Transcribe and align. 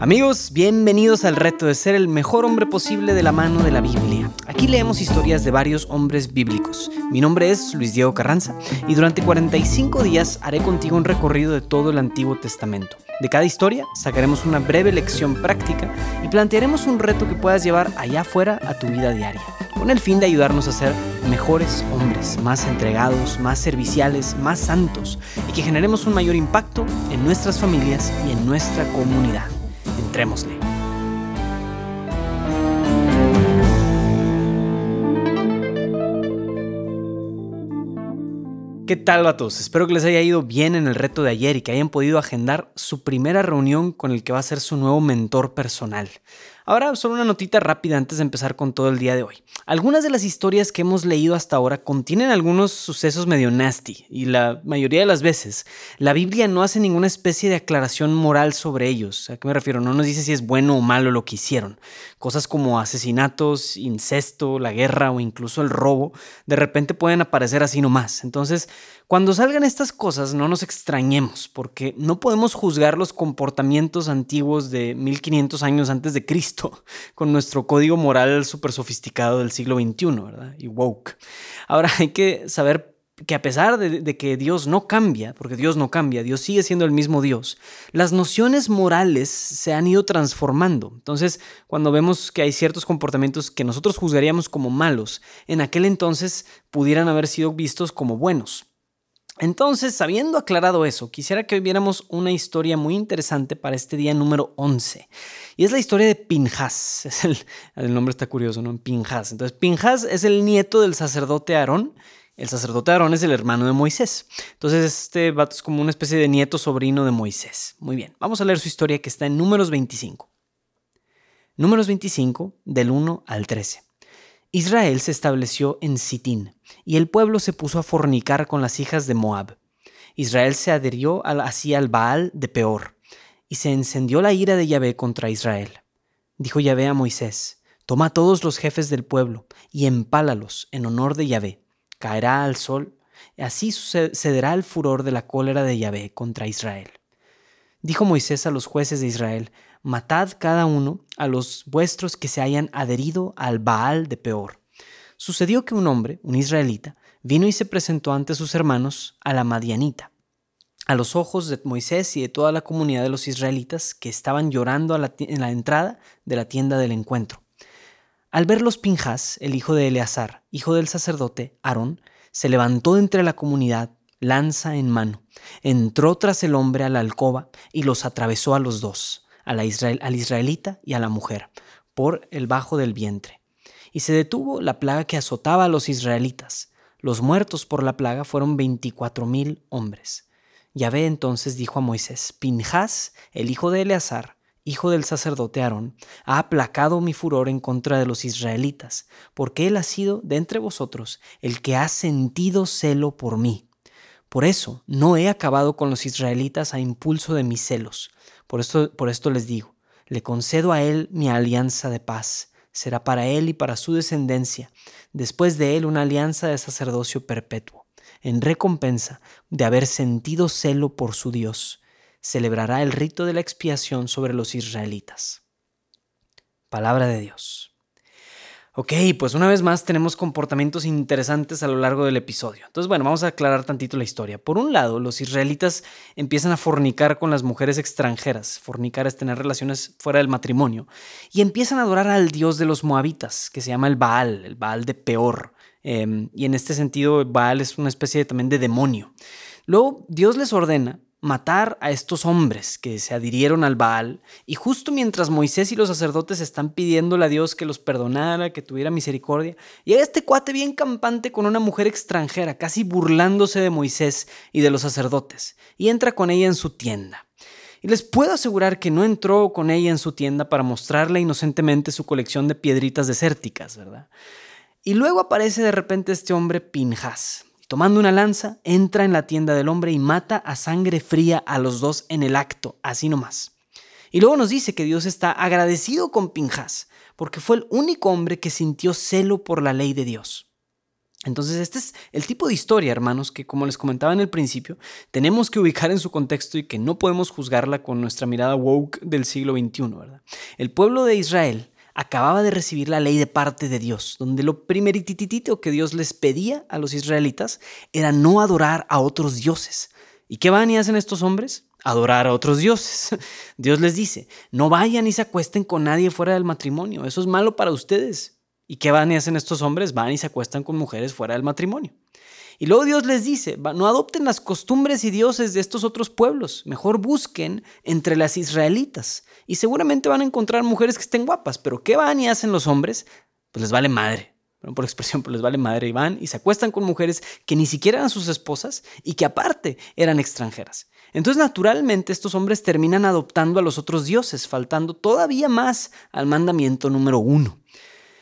Amigos, 0.00 0.52
bienvenidos 0.54 1.26
al 1.26 1.36
reto 1.36 1.66
de 1.66 1.74
ser 1.74 1.94
el 1.94 2.08
mejor 2.08 2.46
hombre 2.46 2.64
posible 2.64 3.12
de 3.12 3.22
la 3.22 3.32
mano 3.32 3.62
de 3.62 3.70
la 3.70 3.82
Biblia. 3.82 4.30
Aquí 4.46 4.66
leemos 4.66 5.02
historias 5.02 5.44
de 5.44 5.50
varios 5.50 5.86
hombres 5.90 6.32
bíblicos. 6.32 6.90
Mi 7.10 7.20
nombre 7.20 7.50
es 7.50 7.74
Luis 7.74 7.92
Diego 7.92 8.14
Carranza 8.14 8.54
y 8.88 8.94
durante 8.94 9.20
45 9.20 10.02
días 10.02 10.38
haré 10.40 10.60
contigo 10.60 10.96
un 10.96 11.04
recorrido 11.04 11.52
de 11.52 11.60
todo 11.60 11.90
el 11.90 11.98
Antiguo 11.98 12.38
Testamento. 12.38 12.96
De 13.20 13.28
cada 13.28 13.44
historia 13.44 13.84
sacaremos 13.94 14.46
una 14.46 14.58
breve 14.58 14.90
lección 14.90 15.34
práctica 15.34 15.92
y 16.24 16.28
plantearemos 16.28 16.86
un 16.86 16.98
reto 16.98 17.28
que 17.28 17.34
puedas 17.34 17.62
llevar 17.62 17.92
allá 17.98 18.22
afuera 18.22 18.58
a 18.66 18.78
tu 18.78 18.86
vida 18.86 19.12
diaria, 19.12 19.42
con 19.74 19.90
el 19.90 20.00
fin 20.00 20.18
de 20.18 20.24
ayudarnos 20.24 20.66
a 20.66 20.72
ser 20.72 20.94
mejores 21.28 21.84
hombres, 21.92 22.38
más 22.42 22.66
entregados, 22.66 23.38
más 23.38 23.58
serviciales, 23.58 24.34
más 24.40 24.60
santos 24.60 25.18
y 25.46 25.52
que 25.52 25.60
generemos 25.60 26.06
un 26.06 26.14
mayor 26.14 26.36
impacto 26.36 26.86
en 27.10 27.22
nuestras 27.22 27.58
familias 27.58 28.10
y 28.26 28.32
en 28.32 28.46
nuestra 28.46 28.90
comunidad. 28.94 29.59
Entrémosle. 30.20 30.59
¿Qué 38.90 38.96
tal, 38.96 39.22
vatos? 39.22 39.60
Espero 39.60 39.86
que 39.86 39.94
les 39.94 40.04
haya 40.04 40.20
ido 40.20 40.42
bien 40.42 40.74
en 40.74 40.88
el 40.88 40.96
reto 40.96 41.22
de 41.22 41.30
ayer 41.30 41.54
y 41.54 41.62
que 41.62 41.70
hayan 41.70 41.90
podido 41.90 42.18
agendar 42.18 42.72
su 42.74 43.04
primera 43.04 43.40
reunión 43.40 43.92
con 43.92 44.10
el 44.10 44.24
que 44.24 44.32
va 44.32 44.40
a 44.40 44.42
ser 44.42 44.58
su 44.58 44.76
nuevo 44.76 45.00
mentor 45.00 45.54
personal. 45.54 46.08
Ahora, 46.70 46.94
solo 46.94 47.14
una 47.14 47.24
notita 47.24 47.58
rápida 47.58 47.96
antes 47.96 48.18
de 48.18 48.22
empezar 48.22 48.54
con 48.54 48.72
todo 48.72 48.90
el 48.90 48.98
día 49.00 49.16
de 49.16 49.24
hoy. 49.24 49.42
Algunas 49.66 50.04
de 50.04 50.10
las 50.10 50.22
historias 50.22 50.70
que 50.70 50.82
hemos 50.82 51.04
leído 51.04 51.34
hasta 51.34 51.56
ahora 51.56 51.82
contienen 51.82 52.30
algunos 52.30 52.70
sucesos 52.70 53.26
medio 53.26 53.50
nasty 53.50 54.06
y 54.08 54.26
la 54.26 54.60
mayoría 54.64 55.00
de 55.00 55.06
las 55.06 55.20
veces 55.20 55.66
la 55.98 56.12
Biblia 56.12 56.46
no 56.46 56.62
hace 56.62 56.78
ninguna 56.78 57.08
especie 57.08 57.48
de 57.48 57.56
aclaración 57.56 58.14
moral 58.14 58.52
sobre 58.52 58.86
ellos. 58.86 59.30
¿A 59.30 59.36
qué 59.36 59.48
me 59.48 59.54
refiero? 59.54 59.80
No 59.80 59.94
nos 59.94 60.06
dice 60.06 60.22
si 60.22 60.32
es 60.32 60.46
bueno 60.46 60.76
o 60.76 60.80
malo 60.80 61.10
lo 61.10 61.24
que 61.24 61.34
hicieron. 61.34 61.80
Cosas 62.18 62.46
como 62.46 62.78
asesinatos, 62.78 63.76
incesto, 63.76 64.58
la 64.58 64.72
guerra 64.72 65.10
o 65.10 65.18
incluso 65.18 65.62
el 65.62 65.70
robo 65.70 66.12
de 66.46 66.56
repente 66.56 66.94
pueden 66.94 67.20
aparecer 67.20 67.64
así 67.64 67.80
nomás. 67.80 68.22
Entonces, 68.22 68.68
cuando 69.10 69.34
salgan 69.34 69.64
estas 69.64 69.92
cosas 69.92 70.34
no 70.34 70.46
nos 70.46 70.62
extrañemos 70.62 71.48
porque 71.48 71.96
no 71.98 72.20
podemos 72.20 72.54
juzgar 72.54 72.96
los 72.96 73.12
comportamientos 73.12 74.08
antiguos 74.08 74.70
de 74.70 74.94
1500 74.94 75.64
años 75.64 75.90
antes 75.90 76.14
de 76.14 76.24
Cristo 76.24 76.84
con 77.16 77.32
nuestro 77.32 77.66
código 77.66 77.96
moral 77.96 78.44
súper 78.44 78.70
sofisticado 78.70 79.40
del 79.40 79.50
siglo 79.50 79.80
XXI, 79.80 80.06
¿verdad? 80.22 80.54
Y 80.58 80.68
woke. 80.68 81.16
Ahora 81.66 81.90
hay 81.98 82.10
que 82.10 82.48
saber 82.48 82.96
que 83.26 83.34
a 83.34 83.42
pesar 83.42 83.78
de, 83.78 84.00
de, 84.00 84.16
que 84.16 84.36
Dios 84.36 84.68
no 84.68 84.86
cambia, 84.86 85.34
porque 85.34 85.56
Dios 85.56 85.76
no 85.76 85.90
cambia, 85.90 86.22
Dios 86.22 86.40
sigue 86.40 86.62
siendo 86.62 86.84
el 86.84 86.92
mismo 86.92 87.20
Dios, 87.20 87.58
las 87.90 88.12
nociones 88.12 88.68
morales 88.68 89.28
se 89.28 89.72
han 89.72 89.88
ido 89.88 90.04
transformando. 90.04 90.92
Entonces, 90.94 91.40
cuando 91.66 91.90
vemos 91.90 92.30
que 92.30 92.42
hay 92.42 92.52
ciertos 92.52 92.86
comportamientos 92.86 93.50
que 93.50 93.64
nosotros 93.64 93.96
juzgaríamos 93.96 94.48
como 94.48 94.70
malos, 94.70 95.20
en 95.48 95.60
aquel 95.60 95.84
entonces 95.84 96.46
pudieran 96.70 97.08
haber 97.08 97.26
sido 97.26 97.52
vistos 97.52 97.90
como 97.90 98.16
buenos. 98.16 98.69
Entonces, 99.40 99.98
habiendo 100.02 100.36
aclarado 100.36 100.84
eso, 100.84 101.10
quisiera 101.10 101.44
que 101.44 101.54
hoy 101.54 101.62
viéramos 101.62 102.04
una 102.08 102.30
historia 102.30 102.76
muy 102.76 102.94
interesante 102.94 103.56
para 103.56 103.74
este 103.74 103.96
día 103.96 104.12
número 104.12 104.52
11. 104.56 105.08
Y 105.56 105.64
es 105.64 105.72
la 105.72 105.78
historia 105.78 106.06
de 106.06 106.14
Pinjas. 106.14 107.24
el, 107.74 107.94
nombre 107.94 108.10
está 108.10 108.26
curioso, 108.26 108.60
¿no? 108.60 108.76
Pinjas. 108.76 109.32
Entonces, 109.32 109.56
Pinjas 109.56 110.04
es 110.04 110.24
el 110.24 110.44
nieto 110.44 110.82
del 110.82 110.94
sacerdote 110.94 111.56
Aarón. 111.56 111.94
El 112.36 112.50
sacerdote 112.50 112.92
Aarón 112.92 113.14
es 113.14 113.22
el 113.22 113.32
hermano 113.32 113.64
de 113.64 113.72
Moisés. 113.72 114.26
Entonces, 114.52 114.84
este 114.84 115.30
vato 115.30 115.56
es 115.56 115.62
como 115.62 115.80
una 115.80 115.90
especie 115.90 116.18
de 116.18 116.28
nieto 116.28 116.58
sobrino 116.58 117.06
de 117.06 117.10
Moisés. 117.10 117.76
Muy 117.78 117.96
bien, 117.96 118.14
vamos 118.20 118.42
a 118.42 118.44
leer 118.44 118.58
su 118.58 118.68
historia 118.68 119.00
que 119.00 119.08
está 119.08 119.24
en 119.24 119.38
Números 119.38 119.70
25. 119.70 120.30
Números 121.56 121.86
25, 121.86 122.56
del 122.66 122.90
1 122.90 123.24
al 123.26 123.46
13. 123.46 123.89
Israel 124.52 125.00
se 125.00 125.12
estableció 125.12 125.78
en 125.80 125.96
Sitín, 125.96 126.56
y 126.84 126.96
el 126.96 127.08
pueblo 127.08 127.38
se 127.38 127.52
puso 127.52 127.78
a 127.78 127.84
fornicar 127.84 128.48
con 128.48 128.60
las 128.60 128.80
hijas 128.80 129.06
de 129.06 129.14
Moab. 129.14 129.58
Israel 130.16 130.56
se 130.56 130.72
adherió 130.72 131.24
así 131.24 131.72
al 131.72 131.86
Baal 131.86 132.32
de 132.34 132.48
Peor, 132.48 132.96
y 133.48 133.54
se 133.54 133.72
encendió 133.72 134.20
la 134.22 134.32
ira 134.32 134.56
de 134.56 134.66
Yahvé 134.66 134.96
contra 134.96 135.30
Israel. 135.30 135.70
Dijo 136.36 136.58
Yahvé 136.58 136.88
a 136.88 136.94
Moisés, 136.94 137.62
Toma 137.86 138.10
todos 138.10 138.42
los 138.42 138.58
jefes 138.58 138.90
del 138.90 139.04
pueblo, 139.04 139.46
y 139.70 139.86
empálalos 139.86 140.68
en 140.72 140.86
honor 140.86 141.14
de 141.14 141.28
Yahvé. 141.28 141.64
Caerá 142.00 142.44
al 142.44 142.56
sol, 142.56 142.98
y 143.36 143.42
así 143.42 143.70
cederá 143.70 144.54
el 144.54 144.64
furor 144.64 145.04
de 145.04 145.12
la 145.12 145.28
cólera 145.28 145.62
de 145.62 145.78
Yahvé 145.78 146.12
contra 146.12 146.48
Israel. 146.48 146.90
Dijo 147.82 148.04
Moisés 148.04 148.46
a 148.46 148.50
los 148.50 148.66
jueces 148.66 149.00
de 149.00 149.06
Israel, 149.06 149.52
matad 149.82 150.32
cada 150.38 150.66
uno 150.66 151.04
a 151.16 151.26
los 151.26 151.64
vuestros 151.66 152.16
que 152.16 152.28
se 152.28 152.40
hayan 152.40 152.70
adherido 152.72 153.34
al 153.36 153.58
Baal 153.58 154.08
de 154.08 154.16
Peor. 154.16 154.60
Sucedió 155.16 155.64
que 155.64 155.74
un 155.74 155.86
hombre, 155.86 156.20
un 156.22 156.34
israelita, 156.34 156.96
vino 157.22 157.46
y 157.46 157.52
se 157.52 157.66
presentó 157.66 158.12
ante 158.12 158.34
sus 158.34 158.54
hermanos 158.54 159.18
a 159.20 159.34
la 159.34 159.44
Madianita. 159.44 160.12
A 160.86 160.94
los 160.94 161.14
ojos 161.14 161.48
de 161.48 161.60
Moisés 161.64 162.16
y 162.16 162.22
de 162.22 162.28
toda 162.28 162.52
la 162.52 162.62
comunidad 162.62 163.02
de 163.02 163.10
los 163.10 163.28
israelitas 163.28 163.94
que 163.94 164.08
estaban 164.08 164.50
llorando 164.50 164.96
en 164.96 165.40
la 165.40 165.50
entrada 165.50 165.98
de 166.24 166.36
la 166.36 166.46
tienda 166.46 166.78
del 166.78 166.92
encuentro. 166.92 167.42
Al 168.30 168.46
verlos 168.46 168.78
Pinjas, 168.78 169.36
el 169.40 169.54
hijo 169.54 169.74
de 169.74 169.88
Eleazar, 169.88 170.44
hijo 170.50 170.74
del 170.74 170.88
sacerdote 170.88 171.58
Aarón, 171.62 172.00
se 172.32 172.48
levantó 172.48 172.96
entre 172.96 173.22
la 173.22 173.34
comunidad, 173.34 173.90
lanza 174.20 174.76
en 174.76 174.88
mano, 174.88 175.22
entró 175.62 176.16
tras 176.16 176.42
el 176.44 176.54
hombre 176.54 176.84
a 176.84 176.88
la 176.88 177.00
alcoba 177.00 177.50
y 177.72 177.82
los 177.82 178.04
atravesó 178.04 178.54
a 178.54 178.60
los 178.60 178.80
dos 178.80 179.26
al 179.44 179.64
israelita 179.64 180.80
y 180.84 180.94
a 180.94 180.98
la 180.98 181.08
mujer, 181.08 181.50
por 181.94 182.28
el 182.30 182.46
bajo 182.46 182.76
del 182.76 182.92
vientre. 182.92 183.40
Y 183.92 184.00
se 184.00 184.12
detuvo 184.12 184.60
la 184.60 184.78
plaga 184.78 185.04
que 185.04 185.16
azotaba 185.16 185.64
a 185.64 185.68
los 185.68 185.88
israelitas. 185.88 186.72
Los 186.98 187.22
muertos 187.22 187.66
por 187.66 187.82
la 187.82 187.96
plaga 187.96 188.24
fueron 188.24 188.56
veinticuatro 188.56 189.26
mil 189.26 189.64
hombres. 189.68 190.28
Yahvé 190.74 191.06
entonces 191.06 191.56
dijo 191.56 191.78
a 191.78 191.82
Moisés, 191.82 192.32
Pinjas, 192.32 193.14
el 193.32 193.50
hijo 193.50 193.70
de 193.70 193.82
Eleazar, 193.82 194.36
hijo 194.64 194.90
del 194.90 195.04
sacerdote 195.04 195.62
Aarón, 195.62 195.96
ha 196.24 196.38
aplacado 196.38 197.00
mi 197.00 197.12
furor 197.12 197.48
en 197.48 197.60
contra 197.60 197.98
de 197.98 198.06
los 198.06 198.24
israelitas, 198.24 199.08
porque 199.34 199.66
él 199.66 199.76
ha 199.76 199.82
sido 199.82 200.20
de 200.22 200.36
entre 200.36 200.58
vosotros 200.58 201.20
el 201.40 201.60
que 201.60 201.76
ha 201.76 201.88
sentido 201.88 202.66
celo 202.66 203.16
por 203.16 203.38
mí. 203.38 203.69
Por 204.30 204.44
eso 204.44 204.84
no 204.86 205.16
he 205.16 205.28
acabado 205.28 205.76
con 205.76 205.90
los 205.90 206.06
israelitas 206.06 206.72
a 206.72 206.78
impulso 206.78 207.34
de 207.34 207.42
mis 207.42 207.60
celos, 207.60 208.12
por 208.46 208.60
esto, 208.60 208.94
por 208.96 209.08
esto 209.08 209.28
les 209.28 209.48
digo, 209.48 209.74
le 210.06 210.22
concedo 210.22 210.70
a 210.70 210.82
él 210.82 211.08
mi 211.10 211.28
alianza 211.28 211.90
de 211.90 211.98
paz. 211.98 212.52
Será 212.70 213.02
para 213.02 213.26
él 213.26 213.48
y 213.48 213.54
para 213.54 213.76
su 213.76 213.92
descendencia, 213.92 214.70
después 215.12 215.58
de 215.58 215.76
él 215.76 215.84
una 215.84 216.02
alianza 216.02 216.46
de 216.46 216.58
sacerdocio 216.58 217.26
perpetuo, 217.26 217.86
en 218.22 218.40
recompensa 218.40 219.20
de 219.48 219.64
haber 219.64 219.88
sentido 219.88 220.48
celo 220.48 220.94
por 220.94 221.14
su 221.14 221.32
Dios. 221.32 221.82
Celebrará 222.20 222.82
el 222.82 222.92
rito 222.92 223.26
de 223.26 223.32
la 223.32 223.40
expiación 223.40 224.06
sobre 224.06 224.32
los 224.32 224.54
israelitas. 224.54 225.42
Palabra 226.68 227.08
de 227.08 227.18
Dios. 227.18 227.69
Ok, 228.82 228.94
pues 229.18 229.34
una 229.34 229.46
vez 229.46 229.60
más 229.60 229.84
tenemos 229.84 230.16
comportamientos 230.16 230.86
interesantes 230.86 231.62
a 231.62 231.68
lo 231.68 231.76
largo 231.76 232.06
del 232.06 232.16
episodio. 232.16 232.64
Entonces, 232.64 232.88
bueno, 232.88 233.04
vamos 233.04 233.22
a 233.22 233.26
aclarar 233.26 233.62
tantito 233.62 233.98
la 233.98 234.04
historia. 234.04 234.42
Por 234.42 234.56
un 234.56 234.72
lado, 234.72 235.00
los 235.00 235.20
israelitas 235.20 235.84
empiezan 236.16 236.50
a 236.50 236.56
fornicar 236.56 237.18
con 237.18 237.30
las 237.30 237.42
mujeres 237.42 237.76
extranjeras. 237.76 238.58
Fornicar 238.58 239.06
es 239.06 239.18
tener 239.18 239.36
relaciones 239.36 239.96
fuera 239.98 240.16
del 240.16 240.28
matrimonio. 240.28 240.86
Y 241.30 241.42
empiezan 241.42 241.78
a 241.78 241.82
adorar 241.82 242.08
al 242.08 242.30
dios 242.30 242.56
de 242.56 242.64
los 242.64 242.82
moabitas, 242.82 243.50
que 243.50 243.60
se 243.60 243.68
llama 243.68 243.86
el 243.86 243.96
Baal, 243.96 244.46
el 244.46 244.54
Baal 244.54 244.86
de 244.86 244.94
Peor. 244.94 245.52
Em, 245.82 246.30
y 246.34 246.46
en 246.46 246.54
este 246.54 246.72
sentido, 246.72 247.22
Baal 247.26 247.60
es 247.60 247.76
una 247.76 247.90
especie 247.90 248.24
también 248.24 248.48
de 248.48 248.58
demonio. 248.58 249.12
Luego, 249.66 250.06
Dios 250.08 250.38
les 250.38 250.54
ordena 250.54 251.00
matar 251.20 251.76
a 251.80 251.90
estos 251.90 252.24
hombres 252.24 252.78
que 252.78 252.98
se 252.98 253.14
adhirieron 253.14 253.62
al 253.62 253.76
Baal, 253.76 254.22
y 254.46 254.54
justo 254.54 254.90
mientras 254.90 255.28
Moisés 255.28 255.70
y 255.70 255.76
los 255.76 255.88
sacerdotes 255.88 256.40
están 256.40 256.70
pidiéndole 256.70 257.26
a 257.26 257.28
Dios 257.28 257.54
que 257.54 257.66
los 257.66 257.78
perdonara, 257.78 258.52
que 258.52 258.62
tuviera 258.62 258.90
misericordia, 258.90 259.56
llega 259.84 260.02
este 260.02 260.24
cuate 260.24 260.52
bien 260.52 260.72
campante 260.72 261.30
con 261.30 261.46
una 261.46 261.58
mujer 261.58 261.86
extranjera, 261.86 262.56
casi 262.56 262.84
burlándose 262.84 263.60
de 263.60 263.70
Moisés 263.70 264.28
y 264.52 264.60
de 264.60 264.70
los 264.70 264.82
sacerdotes, 264.82 265.56
y 265.76 265.88
entra 265.88 266.12
con 266.12 266.30
ella 266.30 266.46
en 266.46 266.54
su 266.54 266.70
tienda. 266.70 267.26
Y 267.82 267.88
les 267.88 268.02
puedo 268.02 268.32
asegurar 268.32 268.78
que 268.78 268.90
no 268.90 269.04
entró 269.04 269.52
con 269.52 269.70
ella 269.70 269.90
en 269.90 269.98
su 269.98 270.12
tienda 270.12 270.48
para 270.48 270.62
mostrarle 270.62 271.20
inocentemente 271.20 271.92
su 271.92 272.04
colección 272.04 272.46
de 272.46 272.54
piedritas 272.54 273.06
desérticas, 273.06 273.76
¿verdad? 273.76 274.08
Y 274.82 274.94
luego 274.94 275.20
aparece 275.20 275.62
de 275.62 275.72
repente 275.72 276.12
este 276.12 276.32
hombre 276.32 276.60
Pinjas, 276.60 277.44
Tomando 277.70 278.00
una 278.00 278.10
lanza, 278.10 278.58
entra 278.64 279.04
en 279.04 279.12
la 279.12 279.28
tienda 279.28 279.54
del 279.54 279.68
hombre 279.68 279.92
y 279.92 280.00
mata 280.00 280.38
a 280.38 280.56
sangre 280.56 280.98
fría 280.98 281.38
a 281.38 281.60
los 281.60 281.78
dos 281.78 282.04
en 282.08 282.24
el 282.24 282.34
acto, 282.34 282.80
así 282.82 283.08
nomás. 283.08 283.52
Y 284.10 284.18
luego 284.18 284.36
nos 284.36 284.48
dice 284.48 284.74
que 284.74 284.82
Dios 284.82 285.06
está 285.06 285.30
agradecido 285.30 286.10
con 286.10 286.30
Pinjas, 286.30 286.88
porque 287.14 287.38
fue 287.38 287.58
el 287.58 287.66
único 287.70 288.10
hombre 288.10 288.40
que 288.40 288.50
sintió 288.50 288.92
celo 288.92 289.44
por 289.44 289.62
la 289.62 289.72
ley 289.72 289.92
de 289.92 290.04
Dios. 290.04 290.50
Entonces, 291.22 291.58
este 291.58 291.78
es 291.78 291.94
el 292.10 292.26
tipo 292.26 292.48
de 292.48 292.54
historia, 292.54 292.90
hermanos, 292.90 293.30
que 293.30 293.46
como 293.46 293.66
les 293.66 293.78
comentaba 293.78 294.12
en 294.12 294.20
el 294.20 294.28
principio, 294.28 294.76
tenemos 295.12 295.48
que 295.48 295.60
ubicar 295.60 295.92
en 295.92 296.00
su 296.00 296.10
contexto 296.10 296.58
y 296.58 296.64
que 296.64 296.80
no 296.80 296.98
podemos 296.98 297.30
juzgarla 297.30 297.84
con 297.84 298.00
nuestra 298.00 298.26
mirada 298.26 298.56
woke 298.56 298.98
del 299.00 299.24
siglo 299.24 299.52
XXI, 299.52 299.82
¿verdad? 299.94 300.22
El 300.58 300.72
pueblo 300.72 301.04
de 301.04 301.14
Israel 301.14 301.69
acababa 301.94 302.42
de 302.42 302.50
recibir 302.50 302.88
la 302.88 303.00
ley 303.00 303.18
de 303.18 303.26
parte 303.26 303.68
de 303.68 303.78
Dios, 303.78 304.16
donde 304.18 304.42
lo 304.42 304.66
primerititito 304.66 305.60
que 305.60 305.70
Dios 305.70 305.94
les 305.94 306.14
pedía 306.14 306.64
a 306.68 306.78
los 306.78 306.94
israelitas 306.94 307.60
era 307.92 308.12
no 308.12 308.40
adorar 308.40 308.86
a 308.88 309.00
otros 309.00 309.36
dioses. 309.36 309.90
¿Y 310.28 310.36
qué 310.38 310.50
van 310.50 310.70
y 310.70 310.78
hacen 310.78 310.96
estos 310.96 311.22
hombres? 311.22 311.66
Adorar 311.82 312.26
a 312.26 312.32
otros 312.32 312.58
dioses. 312.58 313.18
Dios 313.56 313.80
les 313.80 313.94
dice, 313.96 314.28
no 314.50 314.68
vayan 314.68 315.06
y 315.06 315.12
se 315.12 315.22
acuesten 315.22 315.64
con 315.64 315.84
nadie 315.84 316.10
fuera 316.10 316.34
del 316.34 316.44
matrimonio, 316.44 317.04
eso 317.04 317.20
es 317.20 317.26
malo 317.26 317.56
para 317.56 317.72
ustedes. 317.72 318.40
¿Y 318.66 318.76
qué 318.76 318.92
van 318.92 319.10
y 319.10 319.16
hacen 319.16 319.34
estos 319.34 319.62
hombres? 319.62 319.94
Van 319.94 320.12
y 320.12 320.18
se 320.18 320.28
acuestan 320.28 320.62
con 320.62 320.76
mujeres 320.76 321.12
fuera 321.12 321.34
del 321.34 321.42
matrimonio. 321.42 321.92
Y 322.62 322.66
luego 322.66 322.84
Dios 322.84 323.06
les 323.06 323.24
dice, 323.24 323.56
no 323.56 323.86
adopten 323.86 324.26
las 324.26 324.38
costumbres 324.38 325.02
y 325.04 325.10
dioses 325.10 325.54
de 325.54 325.60
estos 325.60 325.82
otros 325.82 326.10
pueblos, 326.10 326.62
mejor 326.66 326.98
busquen 326.98 327.64
entre 327.84 328.16
las 328.16 328.36
israelitas. 328.36 329.24
Y 329.46 329.54
seguramente 329.54 330.10
van 330.10 330.20
a 330.20 330.24
encontrar 330.24 330.62
mujeres 330.62 330.98
que 330.98 331.04
estén 331.04 331.24
guapas, 331.24 331.56
pero 331.56 331.82
¿qué 331.82 331.96
van 331.96 332.20
y 332.20 332.28
hacen 332.28 332.52
los 332.52 332.66
hombres? 332.66 333.06
Pues 333.50 333.62
les 333.62 333.72
vale 333.72 333.88
madre. 333.88 334.36
por 334.76 334.84
expresión, 334.84 335.22
pues 335.22 335.32
les 335.32 335.40
vale 335.40 335.56
madre 335.56 335.88
y 335.88 335.92
van 335.92 336.18
y 336.20 336.26
se 336.26 336.36
acuestan 336.36 336.70
con 336.70 336.84
mujeres 336.84 337.22
que 337.46 337.56
ni 337.56 337.64
siquiera 337.64 337.96
eran 337.96 338.10
sus 338.10 338.28
esposas 338.28 338.84
y 339.02 339.14
que 339.14 339.24
aparte 339.24 339.78
eran 339.96 340.20
extranjeras. 340.20 340.90
Entonces, 341.14 341.42
naturalmente, 341.42 342.12
estos 342.12 342.34
hombres 342.34 342.62
terminan 342.62 343.06
adoptando 343.06 343.58
a 343.58 343.62
los 343.62 343.78
otros 343.78 344.04
dioses, 344.04 344.46
faltando 344.46 344.94
todavía 344.94 345.48
más 345.48 345.92
al 346.12 346.26
mandamiento 346.26 346.90
número 346.90 347.20
uno. 347.20 347.59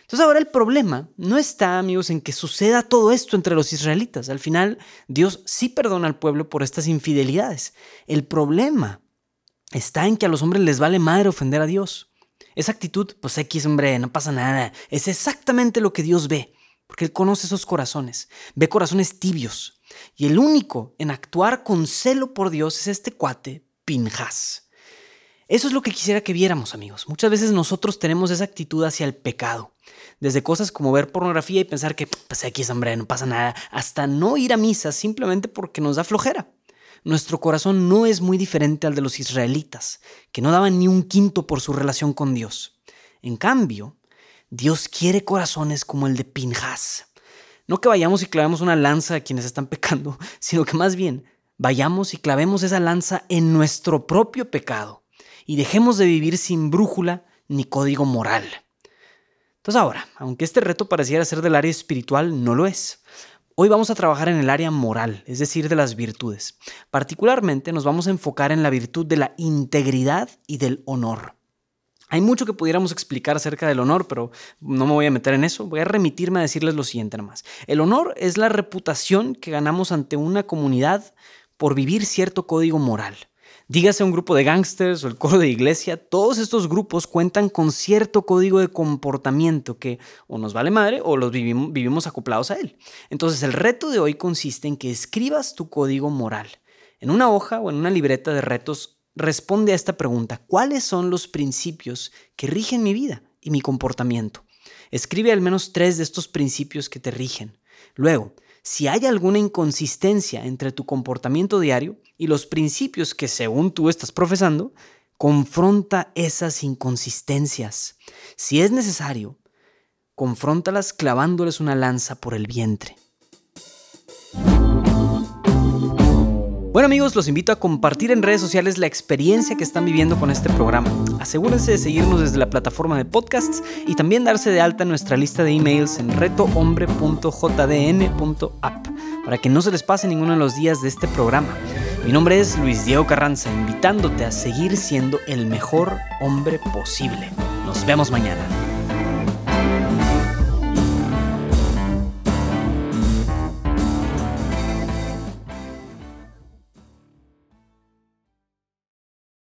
Entonces 0.09 0.25
ahora 0.25 0.39
el 0.39 0.47
problema 0.47 1.11
no 1.19 1.37
está, 1.37 1.79
amigos, 1.79 2.09
en 2.09 2.23
que 2.23 2.33
suceda 2.33 2.81
todo 2.81 3.13
esto 3.13 3.37
entre 3.37 3.55
los 3.55 3.75
israelitas. 3.75 4.31
Al 4.31 4.39
final, 4.39 4.79
Dios 5.07 5.43
sí 5.45 5.69
perdona 5.69 6.07
al 6.07 6.19
pueblo 6.19 6.49
por 6.49 6.63
estas 6.63 6.87
infidelidades. 6.87 7.75
El 8.07 8.25
problema 8.25 9.03
está 9.71 10.07
en 10.07 10.17
que 10.17 10.25
a 10.25 10.31
los 10.31 10.41
hombres 10.41 10.63
les 10.63 10.79
vale 10.79 10.99
madre 10.99 11.29
ofender 11.29 11.61
a 11.61 11.67
Dios. 11.67 12.11
Esa 12.55 12.73
actitud, 12.73 13.17
pues 13.21 13.37
X, 13.37 13.67
hombre, 13.67 13.99
no 13.99 14.11
pasa 14.11 14.33
nada. 14.33 14.73
Es 14.89 15.09
exactamente 15.09 15.83
lo 15.83 15.93
que 15.93 16.03
Dios 16.03 16.27
ve, 16.27 16.55
porque 16.87 17.05
Él 17.05 17.13
conoce 17.13 17.47
esos 17.47 17.67
corazones. 17.67 18.31
Ve 18.55 18.71
corazones 18.71 19.21
tibios. 19.21 19.83
Y 20.17 20.25
el 20.25 20.39
único 20.39 20.95
en 20.99 21.11
actuar 21.11 21.65
con 21.65 21.87
celo 21.87 22.33
por 22.33 22.49
Dios 22.49 22.81
es 22.81 22.87
este 22.87 23.13
cuate, 23.13 23.63
Pinjas. 23.85 24.68
Eso 25.49 25.67
es 25.67 25.73
lo 25.73 25.81
que 25.81 25.93
quisiera 25.93 26.21
que 26.21 26.35
viéramos, 26.35 26.75
amigos. 26.75 27.09
Muchas 27.09 27.31
veces 27.31 27.53
nosotros 27.53 27.99
tenemos 27.99 28.31
esa 28.31 28.45
actitud 28.45 28.85
hacia 28.85 29.06
el 29.06 29.15
pecado. 29.15 29.73
Desde 30.21 30.43
cosas 30.43 30.71
como 30.71 30.93
ver 30.93 31.11
pornografía 31.11 31.62
y 31.62 31.65
pensar 31.65 31.97
que, 31.97 32.06
pues 32.06 32.45
aquí 32.45 32.61
es 32.61 32.69
hombre, 32.69 32.95
no 32.99 33.06
pasa 33.06 33.25
nada, 33.25 33.55
hasta 33.71 34.06
no 34.06 34.37
ir 34.37 34.53
a 34.53 34.59
misa 34.59 34.93
simplemente 34.93 35.49
porque 35.49 35.81
nos 35.81 35.97
da 35.97 36.05
flojera. 36.05 36.50
Nuestro 37.03 37.41
corazón 37.41 37.89
no 37.89 38.05
es 38.05 38.21
muy 38.21 38.37
diferente 38.37 38.87
al 38.87 38.95
de 38.95 39.00
los 39.00 39.19
israelitas, 39.21 40.00
que 40.33 40.43
no 40.43 40.50
daban 40.50 40.79
ni 40.79 40.87
un 40.87 41.03
quinto 41.03 41.47
por 41.47 41.62
su 41.62 41.73
relación 41.73 42.12
con 42.12 42.35
Dios. 42.35 42.79
En 43.23 43.39
cambio, 43.39 43.97
Dios 44.50 44.87
quiere 44.87 45.25
corazones 45.25 45.87
como 45.87 46.06
el 46.09 46.17
de 46.19 46.25
Pinjas. 46.25 47.06
No 47.67 47.81
que 47.81 47.89
vayamos 47.89 48.23
y 48.23 48.27
clavemos 48.27 48.61
una 48.61 48.77
lanza 48.77 49.15
a 49.15 49.21
quienes 49.21 49.47
están 49.47 49.67
pecando, 49.67 50.19
sino 50.41 50.67
que 50.67 50.77
más 50.77 50.95
bien 50.95 51.25
vayamos 51.56 52.12
y 52.12 52.19
clavemos 52.19 52.62
esa 52.65 52.81
lanza 52.81 53.25
en 53.31 53.55
nuestro 53.55 54.06
propio 54.06 54.50
pecado 54.50 55.05
y 55.49 55.56
dejemos 55.56 55.97
de 55.97 56.05
vivir 56.05 56.37
sin 56.37 56.71
brújula 56.71 57.25
ni 57.49 57.65
código 57.65 58.05
moral. 58.05 58.45
Entonces 59.56 59.81
ahora, 59.81 60.06
aunque 60.17 60.45
este 60.45 60.61
reto 60.61 60.91
pareciera 60.91 61.25
ser 61.25 61.41
del 61.41 61.55
área 61.55 61.71
espiritual, 61.71 62.45
no 62.45 62.55
lo 62.55 62.67
es. 62.67 63.03
Hoy 63.55 63.71
vamos 63.71 63.89
a 63.89 63.95
trabajar 63.95 64.29
en 64.29 64.37
el 64.37 64.50
área 64.50 64.71
moral, 64.71 65.25
es 65.27 65.39
decir, 65.39 65.71
de 65.71 65.75
las 65.75 65.97
virtudes. 65.97 66.59
Particularmente 66.91 67.73
nos 67.73 67.85
vamos 67.85 68.06
a 68.06 68.11
enfocar 68.11 68.53
en 68.53 68.62
la 68.62 68.69
virtud 68.69 69.06
de 69.06 69.17
la 69.17 69.35
integridad 69.39 70.29
y 70.47 70.59
del 70.59 70.83
honor. 70.85 71.35
Hay 72.11 72.21
mucho 72.21 72.45
que 72.45 72.53
pudiéramos 72.53 72.93
explicar 72.93 73.37
acerca 73.37 73.67
del 73.67 73.81
honor, 73.81 74.06
pero 74.06 74.31
no 74.61 74.85
me 74.85 74.93
voy 74.93 75.06
a 75.06 75.11
meter 75.11 75.33
en 75.33 75.45
eso. 75.45 75.65
Voy 75.65 75.81
a 75.81 75.85
remitirme 75.87 76.41
a 76.41 76.43
decirles 76.43 76.75
lo 76.75 76.85
siguiente 76.85 77.17
nomás. 77.17 77.47
El 77.67 77.81
honor 77.81 78.12
es 78.19 78.37
la 78.37 78.50
reputación 78.50 79.35
que 79.35 79.50
ganamos 79.50 79.93
ante 79.93 80.17
una 80.17 80.43
comunidad 80.43 81.15
por 81.56 81.75
vivir 81.75 82.05
cierto 82.05 82.47
código 82.47 82.79
moral. 82.79 83.17
Dígase 83.69 84.03
un 84.03 84.12
grupo 84.12 84.35
de 84.35 84.45
gángsters 84.45 85.05
o 85.05 85.09
el 85.09 85.17
coro 85.17 85.39
de 85.39 85.49
iglesia, 85.49 85.97
todos 85.97 86.39
estos 86.39 86.69
grupos 86.69 87.06
cuentan 87.06 87.50
con 87.50 87.71
cierto 87.71 88.23
código 88.23 88.61
de 88.61 88.69
comportamiento 88.69 89.79
que 89.79 89.99
o 90.27 90.39
nos 90.39 90.55
vale 90.55 90.71
madre 90.71 91.00
o 91.05 91.17
los 91.17 91.31
vivimos, 91.31 91.73
vivimos 91.73 92.06
acoplados 92.06 92.50
a 92.50 92.55
él. 92.55 92.79
Entonces 93.11 93.43
el 93.43 93.53
reto 93.53 93.91
de 93.91 93.99
hoy 93.99 94.15
consiste 94.15 94.69
en 94.69 94.77
que 94.77 94.91
escribas 94.91 95.55
tu 95.55 95.69
código 95.69 96.09
moral. 96.09 96.49
En 97.00 97.11
una 97.11 97.31
hoja 97.31 97.61
o 97.61 97.69
en 97.71 97.77
una 97.77 97.91
libreta 97.91 98.33
de 98.33 98.41
retos 98.41 99.00
responde 99.15 99.73
a 99.73 99.75
esta 99.75 99.97
pregunta, 99.97 100.39
¿cuáles 100.47 100.85
son 100.85 101.11
los 101.11 101.29
principios 101.29 102.12
que 102.37 102.47
rigen 102.47 102.83
mi 102.83 102.95
vida 102.95 103.23
y 103.41 103.50
mi 103.50 103.61
comportamiento? 103.61 104.45
Escribe 104.91 105.33
al 105.33 105.41
menos 105.41 105.73
tres 105.73 105.99
de 105.99 106.05
estos 106.05 106.29
principios 106.29 106.89
que 106.89 107.00
te 107.00 107.11
rigen. 107.11 107.59
Luego, 107.95 108.35
si 108.69 108.87
hay 108.87 109.06
alguna 109.06 109.38
inconsistencia 109.38 110.44
entre 110.44 110.73
tu 110.73 110.85
comportamiento 110.85 111.59
diario 111.59 111.97
y 112.19 112.26
los 112.26 112.44
principios 112.44 113.15
que 113.15 113.26
según 113.26 113.73
tú 113.73 113.88
estás 113.88 114.12
profesando, 114.12 114.75
confronta 115.17 116.12
esas 116.15 116.62
inconsistencias. 116.62 117.97
Si 118.37 118.61
es 118.61 118.70
necesario, 118.70 119.38
confróntalas 120.15 120.93
clavándoles 120.93 121.61
una 121.61 121.75
lanza 121.75 122.17
por 122.17 122.35
el 122.35 122.47
vientre. 122.47 122.94
Bueno 126.79 126.87
amigos, 126.87 127.17
los 127.17 127.27
invito 127.27 127.51
a 127.51 127.57
compartir 127.57 128.13
en 128.13 128.23
redes 128.23 128.41
sociales 128.41 128.79
la 128.79 128.87
experiencia 128.87 129.57
que 129.57 129.65
están 129.65 129.85
viviendo 129.85 130.15
con 130.15 130.31
este 130.31 130.49
programa. 130.49 130.89
Asegúrense 131.19 131.73
de 131.73 131.79
seguirnos 131.79 132.21
desde 132.21 132.39
la 132.39 132.51
plataforma 132.51 132.97
de 132.97 133.05
podcasts 133.05 133.65
y 133.89 133.97
también 133.97 134.23
darse 134.23 134.53
de 134.53 134.61
alta 134.61 134.85
en 134.85 134.91
nuestra 134.91 135.17
lista 135.17 135.43
de 135.43 135.51
emails 135.51 135.99
en 135.99 136.17
retohombre.jdn.app 136.17 138.87
para 139.25 139.39
que 139.39 139.49
no 139.49 139.61
se 139.61 139.73
les 139.73 139.83
pase 139.83 140.07
ninguno 140.07 140.35
de 140.35 140.39
los 140.39 140.55
días 140.55 140.81
de 140.81 140.87
este 140.87 141.09
programa. 141.09 141.49
Mi 142.07 142.13
nombre 142.13 142.39
es 142.39 142.57
Luis 142.57 142.85
Diego 142.85 143.09
Carranza, 143.09 143.53
invitándote 143.53 144.25
a 144.25 144.31
seguir 144.31 144.77
siendo 144.77 145.19
el 145.27 145.47
mejor 145.47 145.97
hombre 146.21 146.61
posible. 146.73 147.29
Nos 147.67 147.85
vemos 147.87 148.13
mañana. 148.13 148.68